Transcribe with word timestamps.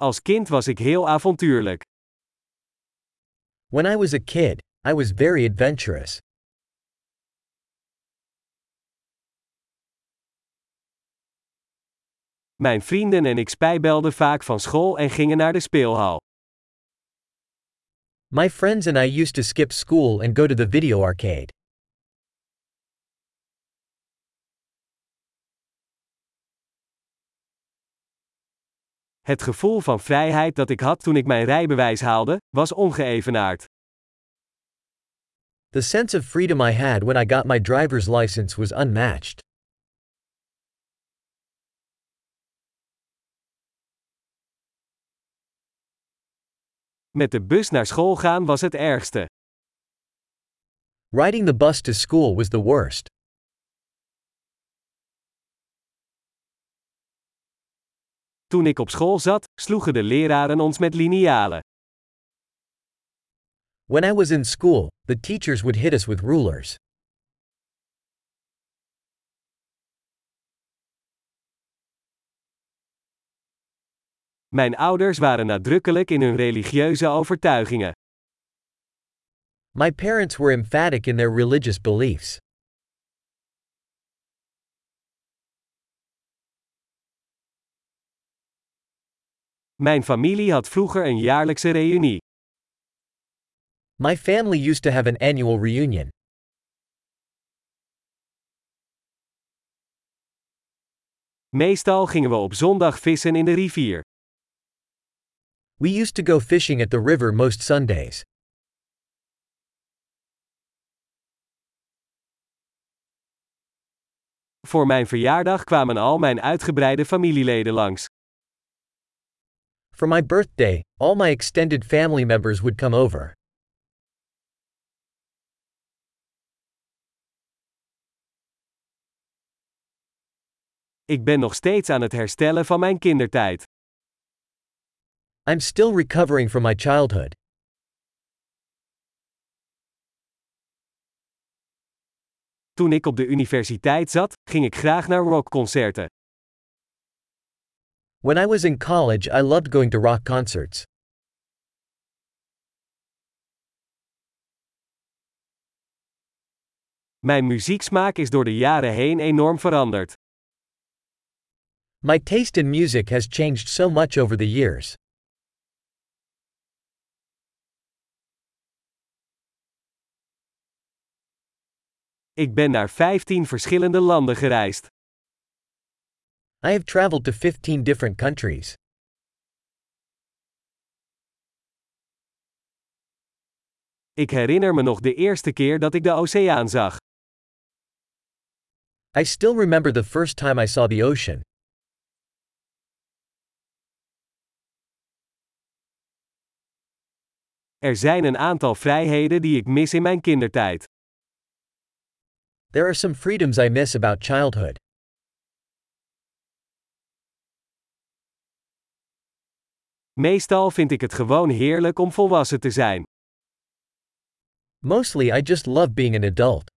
Als 0.00 0.22
kind 0.22 0.48
was 0.48 0.68
ik 0.68 0.78
heel 0.78 1.08
avontuurlijk. 1.08 1.82
When 3.66 3.86
I 3.86 3.96
was 3.96 4.14
a 4.14 4.18
kid, 4.18 4.62
I 4.88 4.94
was 4.94 5.12
very 5.12 5.46
adventurous. 5.46 6.18
Mijn 12.56 12.82
vrienden 12.82 13.26
en 13.26 13.38
ik 13.38 13.48
spijbelden 13.48 14.12
vaak 14.12 14.42
van 14.42 14.60
school 14.60 14.98
en 14.98 15.10
gingen 15.10 15.36
naar 15.36 15.52
de 15.52 15.60
speelhal. 15.60 16.18
My 18.28 18.50
friends 18.50 18.86
and 18.86 18.96
I 18.96 19.20
used 19.20 19.34
to 19.34 19.42
skip 19.42 19.72
school 19.72 20.22
and 20.22 20.36
go 20.36 20.46
to 20.46 20.54
the 20.54 20.68
video 20.68 21.02
arcade. 21.02 21.59
Het 29.20 29.42
gevoel 29.42 29.80
van 29.80 30.00
vrijheid 30.00 30.56
dat 30.56 30.70
ik 30.70 30.80
had 30.80 31.02
toen 31.02 31.16
ik 31.16 31.26
mijn 31.26 31.44
rijbewijs 31.44 32.00
haalde, 32.00 32.40
was 32.48 32.72
ongeëvenaard. 32.72 33.64
The 35.68 35.80
sense 35.80 36.16
of 36.16 36.24
freedom 36.24 36.60
I 36.60 36.72
had 36.72 37.02
when 37.02 37.16
I 37.16 37.34
got 37.34 37.44
my 37.44 37.60
driver's 37.60 38.08
license 38.08 38.56
was 38.56 38.72
unmatched. 38.72 39.40
Met 47.10 47.30
de 47.30 47.42
bus 47.42 47.70
naar 47.70 47.86
school 47.86 48.16
gaan 48.16 48.44
was 48.44 48.60
het 48.60 48.74
ergste. 48.74 49.26
Riding 51.08 51.46
the 51.46 51.54
bus 51.54 51.80
to 51.80 51.92
school 51.92 52.34
was 52.34 52.48
the 52.48 52.62
worst. 52.62 53.09
Toen 58.50 58.66
ik 58.66 58.78
op 58.78 58.90
school 58.90 59.18
zat, 59.18 59.48
sloegen 59.60 59.92
de 59.92 60.02
leraren 60.02 60.60
ons 60.60 60.78
met 60.78 60.94
linealen. 60.94 61.60
When 63.84 64.04
I 64.04 64.12
was 64.12 64.30
in 64.30 64.44
school, 64.44 64.88
the 65.04 65.20
teachers 65.20 65.62
would 65.62 65.76
hit 65.76 65.92
us 65.92 66.04
with 66.04 66.20
rulers. 66.20 66.74
Mijn 74.48 74.76
ouders 74.76 75.18
waren 75.18 75.46
nadrukkelijk 75.46 76.10
in 76.10 76.22
hun 76.22 76.36
religieuze 76.36 77.06
overtuigingen. 77.06 77.92
My 79.70 79.92
parents 79.92 80.36
were 80.36 80.52
emphatic 80.52 81.06
in 81.06 81.16
their 81.16 81.34
religious 81.34 81.80
beliefs. 81.80 82.38
Mijn 89.82 90.02
familie 90.02 90.52
had 90.52 90.68
vroeger 90.68 91.06
een 91.06 91.18
jaarlijkse 91.18 91.70
reunie. 91.70 92.18
My 93.94 94.16
family 94.16 94.68
used 94.68 94.82
to 94.82 94.90
have 94.90 95.08
an 95.08 95.16
annual 95.16 95.58
reunion. 95.58 96.08
Meestal 101.48 102.06
gingen 102.06 102.30
we 102.30 102.36
op 102.36 102.54
zondag 102.54 102.98
vissen 102.98 103.36
in 103.36 103.44
de 103.44 103.54
rivier. 103.54 104.00
We 105.74 105.88
used 105.88 106.14
to 106.14 106.22
go 106.22 106.40
fishing 106.40 106.82
at 106.82 106.90
the 106.90 107.02
river 107.02 107.34
most 107.34 107.62
Sundays. 107.62 108.22
Voor 114.66 114.86
mijn 114.86 115.06
verjaardag 115.06 115.64
kwamen 115.64 115.96
al 115.96 116.18
mijn 116.18 116.40
uitgebreide 116.40 117.04
familieleden 117.04 117.72
langs. 117.72 118.09
For 120.00 120.08
my 120.08 120.22
birthday, 120.22 120.82
all 120.98 121.14
my 121.14 121.28
extended 121.28 121.84
family 121.84 122.24
members 122.24 122.62
would 122.62 122.78
come 122.78 122.96
over. 122.96 123.34
Ik 131.04 131.24
ben 131.24 131.40
nog 131.40 131.54
steeds 131.54 131.90
aan 131.90 132.00
het 132.00 132.12
herstellen 132.12 132.64
van 132.64 132.80
mijn 132.80 132.98
kindertijd. 132.98 133.62
I'm 135.50 135.60
still 135.60 135.94
recovering 135.94 136.50
from 136.50 136.62
my 136.62 136.74
childhood. 136.74 137.34
Toen 142.72 142.92
ik 142.92 143.06
op 143.06 143.16
de 143.16 143.26
universiteit 143.26 144.10
zat, 144.10 144.32
ging 144.50 144.64
ik 144.64 144.74
graag 144.74 145.08
naar 145.08 145.22
rockconcerten. 145.22 146.06
When 148.22 148.36
I 148.36 148.44
was 148.44 148.66
in 148.66 148.76
college, 148.76 149.28
I 149.32 149.40
loved 149.40 149.70
going 149.70 149.90
to 149.90 149.98
rock 149.98 150.24
concerts. 150.24 150.84
Mijn 157.18 157.46
muzieksmaak 157.46 158.18
is 158.18 158.30
door 158.30 158.44
de 158.44 158.56
jaren 158.56 158.92
heen 158.92 159.20
enorm 159.20 159.58
veranderd. 159.58 160.12
My 161.98 162.18
taste 162.18 162.60
in 162.60 162.70
music 162.70 163.08
has 163.08 163.26
changed 163.30 163.68
so 163.68 163.90
much 163.90 164.18
over 164.18 164.36
the 164.36 164.50
years. 164.50 164.94
Ik 172.32 172.54
ben 172.54 172.70
naar 172.70 172.90
15 172.90 173.46
verschillende 173.46 174.00
landen 174.00 174.36
gereisd. 174.36 174.86
I 176.62 176.72
have 176.72 176.84
traveled 176.84 177.24
to 177.24 177.32
15 177.32 177.82
different 177.84 178.18
countries. 178.18 178.74
Ik 184.12 184.30
herinner 184.30 184.74
me 184.74 184.82
nog 184.82 185.00
de 185.00 185.14
eerste 185.14 185.52
keer 185.52 185.78
dat 185.78 185.94
ik 185.94 186.02
de 186.02 186.12
oceaan 186.12 186.68
zag. 186.68 186.96
I 189.18 189.24
still 189.24 189.54
remember 189.56 189.92
the 189.92 190.04
first 190.04 190.36
time 190.36 190.62
I 190.62 190.66
saw 190.66 190.88
the 190.88 191.04
ocean. 191.04 191.40
Er 197.78 197.96
zijn 197.96 198.24
een 198.24 198.38
aantal 198.38 198.74
vrijheden 198.74 199.42
die 199.42 199.56
ik 199.56 199.66
mis 199.66 199.94
in 199.94 200.02
mijn 200.02 200.20
kindertijd. 200.20 200.84
There 202.70 202.84
are 202.84 202.94
some 202.94 203.14
freedoms 203.14 203.58
I 203.58 203.68
miss 203.68 203.94
about 203.94 204.24
childhood. 204.24 204.89
Meestal 210.12 210.70
vind 210.70 210.90
ik 210.92 211.00
het 211.00 211.14
gewoon 211.14 211.50
heerlijk 211.50 211.98
om 211.98 212.12
volwassen 212.12 212.60
te 212.60 212.70
zijn. 212.70 213.02
Mostly 214.78 215.30
I 215.30 215.40
just 215.42 215.66
love 215.66 215.90
being 215.90 216.14
an 216.16 216.24
adult. 216.24 216.70